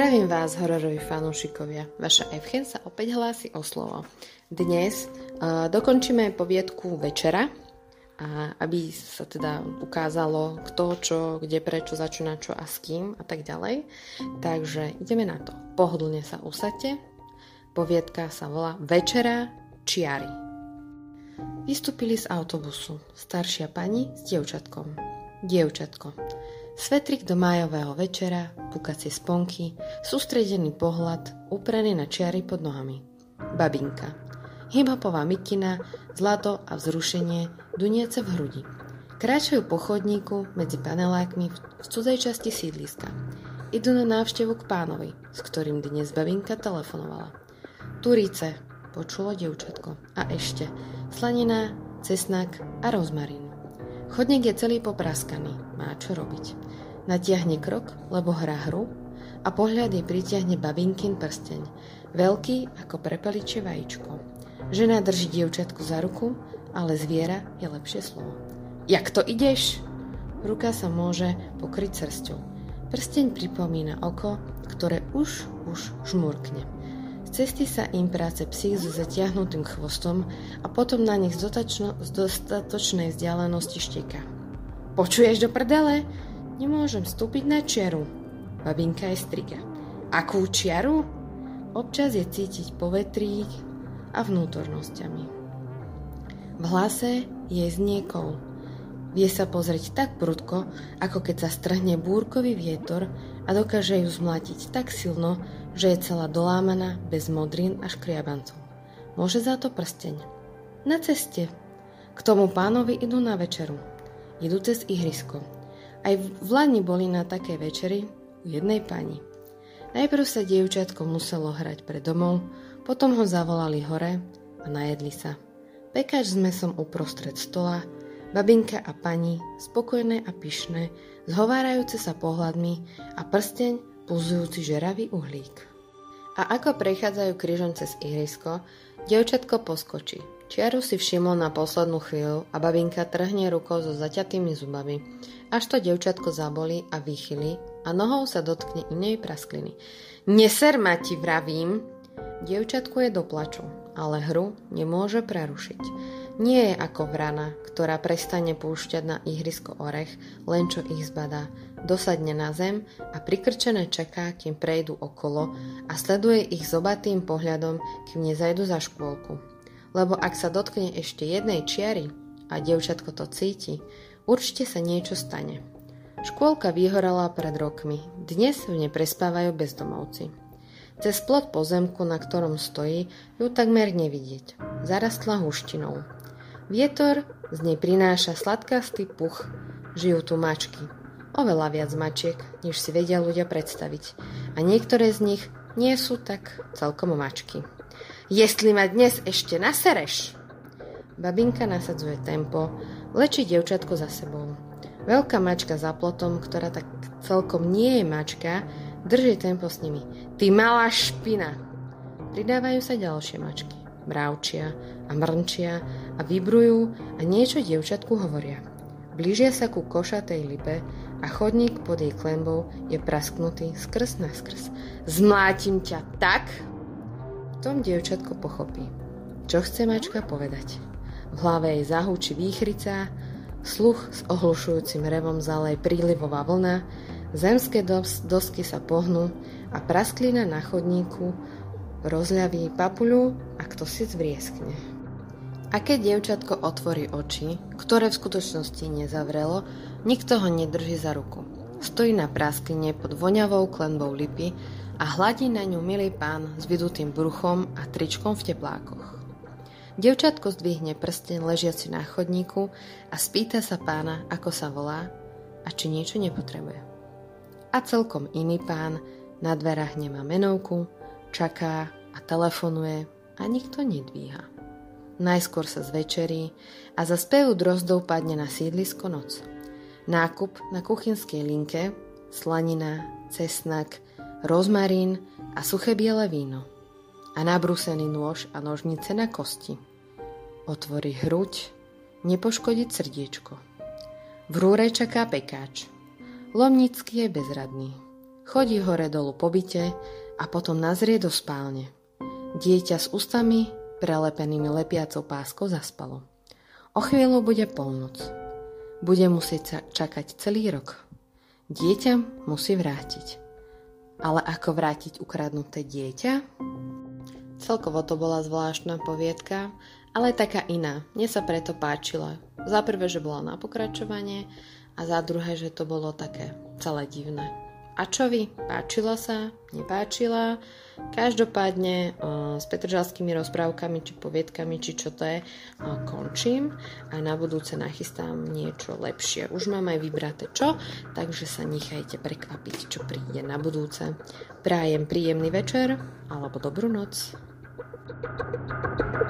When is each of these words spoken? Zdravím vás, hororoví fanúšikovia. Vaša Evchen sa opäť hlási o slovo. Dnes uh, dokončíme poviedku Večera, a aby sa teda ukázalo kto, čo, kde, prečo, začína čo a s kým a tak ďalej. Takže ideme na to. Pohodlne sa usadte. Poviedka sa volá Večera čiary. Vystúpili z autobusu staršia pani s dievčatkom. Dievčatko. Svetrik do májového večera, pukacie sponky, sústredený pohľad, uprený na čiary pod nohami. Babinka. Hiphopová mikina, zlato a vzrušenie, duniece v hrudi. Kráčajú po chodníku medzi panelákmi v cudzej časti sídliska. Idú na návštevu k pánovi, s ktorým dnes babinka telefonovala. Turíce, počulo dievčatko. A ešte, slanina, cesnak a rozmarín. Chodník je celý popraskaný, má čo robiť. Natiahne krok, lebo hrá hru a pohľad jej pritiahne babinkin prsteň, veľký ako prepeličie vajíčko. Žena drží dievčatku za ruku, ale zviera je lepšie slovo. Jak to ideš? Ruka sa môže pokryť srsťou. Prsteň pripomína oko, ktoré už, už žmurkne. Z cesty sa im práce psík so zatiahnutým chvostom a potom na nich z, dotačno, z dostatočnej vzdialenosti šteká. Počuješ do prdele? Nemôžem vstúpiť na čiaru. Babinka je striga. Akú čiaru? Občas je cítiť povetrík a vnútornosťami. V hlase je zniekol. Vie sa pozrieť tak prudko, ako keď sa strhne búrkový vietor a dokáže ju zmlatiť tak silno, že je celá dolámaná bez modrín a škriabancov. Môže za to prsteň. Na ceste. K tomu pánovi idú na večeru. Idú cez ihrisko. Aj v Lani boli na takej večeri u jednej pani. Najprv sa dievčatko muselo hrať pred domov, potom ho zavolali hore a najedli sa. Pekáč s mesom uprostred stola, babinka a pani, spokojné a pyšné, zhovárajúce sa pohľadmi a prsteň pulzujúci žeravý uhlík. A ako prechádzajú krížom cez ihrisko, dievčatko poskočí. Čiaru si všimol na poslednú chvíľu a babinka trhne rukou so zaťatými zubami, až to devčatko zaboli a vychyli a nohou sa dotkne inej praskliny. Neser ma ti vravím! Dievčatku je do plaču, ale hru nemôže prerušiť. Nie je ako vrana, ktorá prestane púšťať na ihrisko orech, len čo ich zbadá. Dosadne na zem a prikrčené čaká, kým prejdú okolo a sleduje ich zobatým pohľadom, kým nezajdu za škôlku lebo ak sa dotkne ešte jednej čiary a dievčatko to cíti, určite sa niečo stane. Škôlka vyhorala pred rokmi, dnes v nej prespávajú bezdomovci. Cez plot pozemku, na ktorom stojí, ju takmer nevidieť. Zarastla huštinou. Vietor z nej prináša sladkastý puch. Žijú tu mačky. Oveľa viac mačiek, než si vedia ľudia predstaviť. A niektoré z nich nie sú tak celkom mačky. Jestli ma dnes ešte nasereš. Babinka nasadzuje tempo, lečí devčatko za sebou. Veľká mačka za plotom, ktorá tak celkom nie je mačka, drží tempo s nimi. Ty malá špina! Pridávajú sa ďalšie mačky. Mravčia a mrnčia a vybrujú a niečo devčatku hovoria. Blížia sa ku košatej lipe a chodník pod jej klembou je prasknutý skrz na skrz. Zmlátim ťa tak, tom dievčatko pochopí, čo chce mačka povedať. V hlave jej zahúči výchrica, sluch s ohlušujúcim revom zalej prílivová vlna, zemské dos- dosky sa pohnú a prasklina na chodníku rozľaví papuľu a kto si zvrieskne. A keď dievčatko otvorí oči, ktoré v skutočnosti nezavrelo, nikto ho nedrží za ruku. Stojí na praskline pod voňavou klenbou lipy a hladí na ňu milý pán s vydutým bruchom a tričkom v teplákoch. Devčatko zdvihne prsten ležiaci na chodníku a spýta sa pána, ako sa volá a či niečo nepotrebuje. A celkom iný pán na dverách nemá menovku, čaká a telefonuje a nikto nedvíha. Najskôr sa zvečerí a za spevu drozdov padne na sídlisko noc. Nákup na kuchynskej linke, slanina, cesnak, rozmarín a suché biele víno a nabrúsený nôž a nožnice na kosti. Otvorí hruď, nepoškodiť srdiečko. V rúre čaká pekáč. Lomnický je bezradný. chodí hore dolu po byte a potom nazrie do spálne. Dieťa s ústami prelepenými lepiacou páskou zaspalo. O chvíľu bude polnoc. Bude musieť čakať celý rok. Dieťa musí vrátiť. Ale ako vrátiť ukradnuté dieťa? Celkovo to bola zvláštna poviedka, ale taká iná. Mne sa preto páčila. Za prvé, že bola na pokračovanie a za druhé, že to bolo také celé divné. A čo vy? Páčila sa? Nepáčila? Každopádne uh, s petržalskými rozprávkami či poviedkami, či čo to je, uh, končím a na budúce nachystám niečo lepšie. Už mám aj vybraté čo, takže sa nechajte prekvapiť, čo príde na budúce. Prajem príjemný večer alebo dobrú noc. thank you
Zdravím 0.00 0.32
vás, 0.32 0.56
hororoví 0.56 0.96
fanúšikovia. 0.96 1.84
Vaša 2.00 2.32
Evchen 2.32 2.64
sa 2.64 2.80
opäť 2.88 3.20
hlási 3.20 3.52
o 3.52 3.60
slovo. 3.60 4.08
Dnes 4.48 5.04
uh, 5.04 5.68
dokončíme 5.68 6.32
poviedku 6.32 6.96
Večera, 6.96 7.52
a 8.16 8.56
aby 8.64 8.88
sa 8.96 9.28
teda 9.28 9.60
ukázalo 9.60 10.64
kto, 10.64 10.84
čo, 11.04 11.18
kde, 11.44 11.60
prečo, 11.60 12.00
začína 12.00 12.40
čo 12.40 12.56
a 12.56 12.64
s 12.64 12.80
kým 12.80 13.12
a 13.20 13.22
tak 13.28 13.44
ďalej. 13.44 13.84
Takže 14.40 15.04
ideme 15.04 15.28
na 15.28 15.36
to. 15.36 15.52
Pohodlne 15.76 16.24
sa 16.24 16.40
usadte. 16.40 16.96
Poviedka 17.76 18.32
sa 18.32 18.48
volá 18.48 18.80
Večera 18.80 19.52
čiary. 19.84 20.32
Vystúpili 21.68 22.16
z 22.16 22.24
autobusu 22.32 23.04
staršia 23.12 23.68
pani 23.68 24.08
s 24.16 24.32
dievčatkom. 24.32 24.96
Dievčatko. 25.44 26.39
Svetrik 26.76 27.26
do 27.26 27.34
májového 27.34 27.94
večera, 27.94 28.54
pukacie 28.70 29.10
sponky, 29.10 29.74
sústredený 30.06 30.74
pohľad, 30.74 31.50
uprený 31.50 31.94
na 31.94 32.06
čiary 32.06 32.42
pod 32.46 32.62
nohami. 32.62 33.02
Babinka. 33.56 34.14
Hiphopová 34.70 35.26
mikina, 35.26 35.82
zlato 36.14 36.62
a 36.66 36.78
vzrušenie, 36.78 37.74
duniece 37.74 38.22
v 38.22 38.28
hrudi. 38.38 38.62
Kráčajú 39.18 39.66
po 39.66 39.76
chodníku 39.76 40.46
medzi 40.54 40.78
panelákmi 40.78 41.46
v 41.52 41.86
cudzej 41.90 42.30
časti 42.30 42.54
sídliska. 42.54 43.10
Idú 43.74 43.92
na 43.94 44.06
návštevu 44.06 44.54
k 44.58 44.66
pánovi, 44.66 45.10
s 45.34 45.42
ktorým 45.42 45.82
dnes 45.82 46.14
babinka 46.14 46.54
telefonovala. 46.56 47.34
Turíce, 48.00 48.56
počulo 48.96 49.34
dievčatko. 49.34 49.94
A 50.16 50.26
ešte, 50.32 50.66
slanina, 51.12 51.74
cesnak 52.00 52.62
a 52.80 52.88
rozmarín. 52.88 53.50
Chodník 54.10 54.50
je 54.50 54.54
celý 54.58 54.82
popraskaný, 54.82 55.54
má 55.78 55.94
čo 56.02 56.18
robiť. 56.18 56.69
Natiahne 57.08 57.56
krok, 57.56 57.96
lebo 58.12 58.34
hrá 58.34 58.68
hru 58.68 58.88
a 59.40 59.48
pohľad 59.48 59.96
jej 59.96 60.04
pritiahne 60.04 60.60
babinkin 60.60 61.16
prsteň, 61.16 61.64
veľký 62.12 62.68
ako 62.84 62.96
prepeličie 63.00 63.64
vajíčko. 63.64 64.10
Žena 64.68 65.00
drží 65.00 65.32
dievčatku 65.32 65.80
za 65.80 66.04
ruku, 66.04 66.36
ale 66.76 67.00
zviera 67.00 67.40
je 67.58 67.66
lepšie 67.66 68.00
slovo. 68.04 68.36
Jak 68.86 69.10
to 69.10 69.24
ideš? 69.24 69.80
Ruka 70.44 70.72
sa 70.72 70.88
môže 70.88 71.36
pokryť 71.60 72.04
srsťou. 72.04 72.38
Prsteň 72.90 73.32
pripomína 73.36 74.02
oko, 74.02 74.40
ktoré 74.66 75.04
už, 75.14 75.46
už 75.70 75.80
žmurkne. 76.10 76.64
Z 77.30 77.46
cesty 77.46 77.64
sa 77.68 77.86
im 77.94 78.10
práce 78.10 78.42
psík 78.42 78.74
so 78.74 78.90
zatiahnutým 78.90 79.62
chvostom 79.62 80.26
a 80.60 80.66
potom 80.66 81.06
na 81.06 81.14
nich 81.14 81.38
z, 81.38 81.46
dotačno, 81.46 81.94
z 82.02 82.10
dostatočnej 82.10 83.14
vzdialenosti 83.14 83.78
šteká. 83.78 84.18
Počuješ 84.98 85.46
do 85.46 85.48
prdele? 85.48 86.02
Nemôžem 86.60 87.08
vstúpiť 87.08 87.44
na 87.48 87.64
čiaru. 87.64 88.04
Babinka 88.60 89.08
je 89.08 89.16
striga. 89.16 89.56
Akú 90.12 90.44
čiaru? 90.44 91.08
Občas 91.72 92.12
je 92.12 92.20
cítiť 92.20 92.76
povetrík 92.76 93.48
a 94.12 94.20
vnútornosťami. 94.20 95.24
V 96.60 96.64
hlase 96.68 97.24
je 97.48 97.64
zniekol. 97.64 98.36
Vie 99.16 99.24
sa 99.32 99.48
pozrieť 99.48 99.96
tak 99.96 100.10
prudko, 100.20 100.68
ako 101.00 101.18
keď 101.24 101.48
sa 101.48 101.50
strhne 101.50 101.96
búrkový 101.96 102.52
vietor 102.52 103.08
a 103.48 103.50
dokáže 103.56 103.96
ju 103.96 104.12
zmlatiť 104.12 104.68
tak 104.68 104.92
silno, 104.92 105.40
že 105.72 105.96
je 105.96 106.12
celá 106.12 106.28
dolámaná 106.28 107.00
bez 107.08 107.32
modrín 107.32 107.80
a 107.80 107.88
škriabancov. 107.88 108.60
Môže 109.16 109.40
za 109.40 109.56
to 109.56 109.72
prsteň. 109.72 110.20
Na 110.84 111.00
ceste. 111.00 111.48
K 112.12 112.20
tomu 112.20 112.52
pánovi 112.52 113.00
idú 113.00 113.16
na 113.16 113.40
večeru. 113.40 113.80
Idú 114.44 114.60
cez 114.60 114.84
ihrisko. 114.84 115.59
Aj 116.00 116.14
v 116.16 116.48
Lani 116.48 116.80
boli 116.80 117.04
na 117.06 117.28
takej 117.28 117.56
večeri 117.60 118.00
u 118.44 118.46
jednej 118.48 118.80
pani. 118.80 119.20
Najprv 119.92 120.24
sa 120.24 120.46
dievčatko 120.46 121.04
muselo 121.04 121.52
hrať 121.52 121.82
pred 121.84 122.00
domov, 122.00 122.40
potom 122.86 123.12
ho 123.18 123.24
zavolali 123.26 123.82
hore 123.84 124.22
a 124.62 124.66
najedli 124.70 125.12
sa. 125.12 125.36
Pekáč 125.90 126.32
s 126.32 126.38
mesom 126.38 126.78
uprostred 126.78 127.34
stola, 127.34 127.82
babinka 128.30 128.78
a 128.78 128.94
pani, 128.94 129.42
spokojné 129.58 130.22
a 130.22 130.30
pyšné, 130.30 130.88
zhovárajúce 131.26 131.98
sa 131.98 132.14
pohľadmi 132.14 132.74
a 133.18 133.26
prsteň 133.26 134.06
pulzujúci 134.06 134.62
žeravý 134.62 135.10
uhlík. 135.10 135.66
A 136.38 136.56
ako 136.56 136.78
prechádzajú 136.78 137.34
krížom 137.34 137.74
cez 137.74 137.98
ihrisko, 138.00 138.62
dievčatko 139.08 139.62
poskočí. 139.64 140.20
Čiaru 140.50 140.82
si 140.82 140.98
všimol 140.98 141.38
na 141.38 141.54
poslednú 141.54 142.02
chvíľu 142.02 142.42
a 142.50 142.58
babinka 142.58 143.06
trhne 143.06 143.54
rukou 143.54 143.78
so 143.78 143.94
zaťatými 143.94 144.50
zubami, 144.58 144.98
až 145.54 145.62
to 145.70 145.76
devčatko 145.78 146.34
zaboli 146.34 146.82
a 146.90 146.98
vychyli 146.98 147.54
a 147.86 147.94
nohou 147.94 148.26
sa 148.26 148.42
dotkne 148.42 148.82
inej 148.90 149.22
praskliny. 149.22 149.78
Neser 150.26 150.74
ma 150.82 150.98
ti 150.98 151.14
vravím! 151.14 151.86
Dievčatku 152.42 152.98
je 153.04 153.10
do 153.14 153.22
plaču, 153.22 153.62
ale 153.94 154.18
hru 154.26 154.58
nemôže 154.74 155.22
prerušiť. 155.22 155.82
Nie 156.40 156.72
je 156.72 156.80
ako 156.80 157.12
vrana, 157.12 157.52
ktorá 157.68 158.00
prestane 158.00 158.56
púšťať 158.56 159.02
na 159.04 159.20
ihrisko 159.28 159.76
orech, 159.76 160.08
len 160.48 160.72
čo 160.72 160.80
ich 160.82 161.04
zbadá. 161.04 161.52
Dosadne 161.84 162.36
na 162.36 162.52
zem 162.52 162.84
a 163.00 163.18
prikrčené 163.20 163.88
čaká, 163.88 164.32
kým 164.36 164.56
prejdú 164.56 164.96
okolo 165.00 165.56
a 165.88 165.92
sleduje 165.96 166.44
ich 166.52 166.68
zobatým 166.68 167.24
pohľadom, 167.24 167.80
kým 168.12 168.20
nezajdu 168.24 168.68
za 168.68 168.78
škôlku 168.78 169.60
lebo 169.94 170.14
ak 170.14 170.38
sa 170.38 170.48
dotkne 170.50 170.94
ešte 170.94 171.26
jednej 171.26 171.66
čiary 171.66 172.10
a 172.50 172.62
dievčatko 172.62 173.10
to 173.14 173.26
cíti, 173.30 173.82
určite 174.26 174.66
sa 174.66 174.78
niečo 174.78 175.18
stane. 175.18 175.62
Škôlka 176.20 176.70
vyhorala 176.70 177.32
pred 177.32 177.56
rokmi, 177.56 177.98
dnes 178.28 178.68
v 178.68 178.86
nej 178.86 178.90
prespávajú 178.92 179.56
bezdomovci. 179.56 180.28
Cez 181.00 181.16
plot 181.24 181.48
pozemku, 181.48 182.04
na 182.04 182.20
ktorom 182.20 182.60
stojí, 182.60 183.08
ju 183.40 183.46
takmer 183.48 183.88
nevidieť. 183.88 184.60
Zarastla 184.84 185.40
huštinou. 185.40 186.04
Vietor 186.68 187.24
z 187.48 187.58
nej 187.64 187.80
prináša 187.80 188.36
sladkastý 188.36 189.08
puch. 189.08 189.48
Žijú 189.96 190.18
tu 190.22 190.34
mačky. 190.36 190.99
Oveľa 191.30 191.70
viac 191.70 191.90
mačiek, 191.94 192.38
než 192.66 192.78
si 192.82 192.90
vedia 192.90 193.22
ľudia 193.22 193.46
predstaviť. 193.46 194.18
A 194.56 194.66
niektoré 194.66 195.14
z 195.14 195.22
nich 195.22 195.42
nie 195.78 195.94
sú 195.94 196.18
tak 196.18 196.58
celkom 196.74 197.14
mačky. 197.14 197.62
Jestli 198.26 198.74
ma 198.74 198.90
dnes 198.90 199.22
ešte 199.22 199.58
nasereš. 199.58 200.34
Babinka 201.20 201.68
nasadzuje 201.70 202.18
tempo, 202.26 202.72
lečí 203.14 203.46
devčatko 203.46 203.94
za 203.94 204.10
sebou. 204.10 204.56
Veľká 205.06 205.38
mačka 205.38 205.78
za 205.78 205.94
plotom, 205.94 206.42
ktorá 206.42 206.70
tak 206.74 206.86
celkom 207.22 207.70
nie 207.70 208.00
je 208.00 208.04
mačka, 208.06 208.52
drží 209.06 209.36
tempo 209.38 209.70
s 209.70 209.82
nimi. 209.84 210.02
Ty 210.36 210.50
malá 210.50 210.90
špina! 210.90 211.56
Pridávajú 212.30 212.80
sa 212.82 212.94
ďalšie 212.94 213.42
mačky. 213.42 213.76
Mravčia 214.06 214.72
a 215.06 215.12
mrnčia 215.12 215.82
a 216.16 216.20
vybrujú 216.24 216.94
a 217.18 217.22
niečo 217.22 217.60
devčatku 217.60 218.16
hovoria. 218.16 218.62
Blížia 219.20 219.52
sa 219.52 219.68
ku 219.68 219.84
košatej 219.84 220.48
lipe 220.48 220.80
a 221.20 221.26
chodník 221.28 221.84
pod 221.84 222.00
jej 222.00 222.08
klembou 222.08 222.72
je 222.88 222.96
prasknutý 222.96 223.76
skrz 223.76 224.16
na 224.16 224.32
skrz. 224.32 224.72
Zmlátim 225.04 225.84
ťa 225.84 226.00
tak, 226.16 226.48
tom 227.60 227.84
dievčatko 227.84 228.40
pochopí, 228.40 228.88
čo 229.44 229.60
chce 229.60 229.84
mačka 229.84 230.24
povedať. 230.24 230.80
V 231.36 231.44
hlave 231.44 231.68
jej 231.76 231.84
zahúči 231.92 232.32
výchrica, 232.32 233.12
sluch 233.60 234.08
s 234.08 234.24
ohlušujúcim 234.32 235.04
revom 235.04 235.44
zalej 235.44 235.76
prílivová 235.76 236.40
vlna, 236.40 236.80
zemské 237.36 237.84
dos- 237.84 238.24
dosky 238.24 238.64
sa 238.64 238.80
pohnú 238.80 239.28
a 239.68 239.84
prasklina 239.84 240.48
na 240.48 240.64
chodníku 240.64 241.36
rozľaví 242.08 242.72
papuľu 242.72 243.36
a 243.60 243.68
kto 243.68 243.84
si 243.84 244.08
zvrieskne. 244.08 244.89
A 245.70 245.78
keď 245.78 245.98
dievčatko 246.02 246.66
otvorí 246.66 247.06
oči, 247.06 247.54
ktoré 247.78 248.10
v 248.10 248.18
skutočnosti 248.18 248.90
nezavrelo, 248.90 249.62
nikto 250.02 250.42
ho 250.42 250.50
nedrží 250.50 250.98
za 250.98 251.14
ruku. 251.14 251.46
Stojí 251.78 252.10
na 252.10 252.26
praskline 252.26 252.90
pod 252.90 253.14
voňavou 253.14 253.70
klenbou 253.70 254.10
lipy 254.10 254.50
a 254.98 255.04
hladí 255.06 255.46
na 255.46 255.62
ňu 255.62 255.78
milý 255.78 256.10
pán 256.10 256.58
s 256.58 256.66
vydutým 256.66 257.14
bruchom 257.14 257.70
a 257.78 257.86
tričkom 257.86 258.34
v 258.34 258.50
teplákoch. 258.50 259.06
Devčatko 259.94 260.50
zdvihne 260.50 260.98
prsten 260.98 261.46
ležiaci 261.46 261.94
na 261.94 262.02
chodníku 262.02 262.66
a 263.08 263.16
spýta 263.16 263.62
sa 263.62 263.78
pána, 263.78 264.26
ako 264.26 264.50
sa 264.50 264.74
volá 264.74 265.06
a 265.62 265.68
či 265.70 265.86
niečo 265.86 266.18
nepotrebuje. 266.18 266.82
A 267.70 267.78
celkom 267.86 268.26
iný 268.34 268.58
pán 268.58 268.98
na 269.38 269.54
dverách 269.54 269.94
nemá 269.94 270.26
menovku, 270.26 270.90
čaká 271.30 271.94
a 272.10 272.18
telefonuje 272.18 273.06
a 273.38 273.42
nikto 273.46 273.86
nedvíha. 273.86 274.59
Najskôr 275.20 275.68
sa 275.68 275.84
zvečerí 275.84 276.48
a 276.96 277.04
za 277.04 277.20
spevu 277.20 277.52
drozdov 277.52 278.08
padne 278.08 278.40
na 278.40 278.48
sídlisko 278.48 279.12
noc. 279.12 279.44
Nákup 280.08 280.72
na 280.72 280.80
kuchynskej 280.80 281.44
linke, 281.44 281.92
slanina, 282.32 283.04
cesnak, 283.28 284.00
rozmarín 284.40 285.20
a 285.52 285.60
suché 285.60 285.92
biele 285.92 286.24
víno 286.24 286.64
a 287.36 287.44
nabrúsený 287.44 288.08
nôž 288.08 288.48
a 288.56 288.64
nožnice 288.64 289.12
na 289.12 289.28
kosti. 289.28 289.76
Otvorí 290.64 291.12
hruď, 291.12 291.68
nepoškodiť 292.24 292.88
srdiečko. 292.88 293.54
V 294.50 294.54
rúre 294.56 294.88
čaká 294.90 295.28
pekáč. 295.28 295.86
Lomnický 296.56 297.22
je 297.22 297.28
bezradný. 297.30 297.90
chodí 298.50 298.82
hore 298.82 299.06
dolu 299.06 299.36
po 299.38 299.46
byte 299.46 299.94
a 300.40 300.44
potom 300.50 300.80
nazrie 300.80 301.22
do 301.22 301.30
spálne. 301.30 301.86
Dieťa 302.58 302.98
s 302.98 303.06
ústami 303.14 303.79
prelepenými 304.00 304.72
lepiacou 304.72 305.22
páskou 305.22 305.68
zaspalo. 305.68 306.24
O 306.96 307.04
chvíľu 307.04 307.44
bude 307.44 307.68
polnoc. 307.70 308.18
Bude 309.04 309.30
musieť 309.30 309.86
čakať 309.94 310.40
celý 310.40 310.72
rok. 310.72 310.98
Dieťa 311.70 312.44
musí 312.50 312.74
vrátiť. 312.74 313.38
Ale 314.20 314.42
ako 314.42 314.74
vrátiť 314.74 315.22
ukradnuté 315.22 315.86
dieťa? 315.86 316.32
Celkovo 317.60 318.02
to 318.02 318.18
bola 318.18 318.42
zvláštna 318.42 318.98
poviedka, 319.04 319.70
ale 320.16 320.34
taká 320.34 320.66
iná. 320.66 321.06
Mne 321.14 321.28
sa 321.30 321.44
preto 321.46 321.76
páčila. 321.76 322.40
Za 322.66 322.82
prvé, 322.82 323.06
že 323.06 323.22
bola 323.22 323.44
na 323.44 323.54
pokračovanie 323.54 324.50
a 324.98 325.06
za 325.06 325.22
druhé, 325.22 325.54
že 325.54 325.70
to 325.70 325.86
bolo 325.86 326.10
také 326.10 326.52
celé 326.82 327.06
divné. 327.06 327.69
A 328.00 328.08
čo 328.08 328.32
vy? 328.32 328.48
Páčila 328.48 329.12
sa? 329.20 329.52
Nepáčila? 329.76 330.56
Každopádne 331.12 332.16
uh, 332.16 332.56
s 332.56 332.64
petržalskými 332.64 333.36
rozprávkami 333.36 334.00
či 334.00 334.16
poviedkami, 334.16 334.80
či 334.80 334.96
čo 334.96 335.12
to 335.12 335.28
je, 335.28 335.44
uh, 335.44 336.00
končím 336.08 336.72
a 337.12 337.20
na 337.20 337.36
budúce 337.36 337.76
nachystám 337.76 338.48
niečo 338.48 338.96
lepšie. 338.96 339.52
Už 339.52 339.68
mám 339.68 339.92
aj 339.92 340.00
vybraté 340.00 340.48
čo, 340.56 340.80
takže 341.12 341.44
sa 341.44 341.68
nechajte 341.68 342.16
prekvapiť, 342.16 342.88
čo 342.88 343.04
príde 343.04 343.44
na 343.44 343.60
budúce. 343.60 344.16
Prajem 344.64 345.04
príjemný 345.04 345.52
večer 345.52 346.00
alebo 346.32 346.56
dobrú 346.56 346.88
noc. 346.88 347.36
thank 348.10 349.28
you 349.28 349.29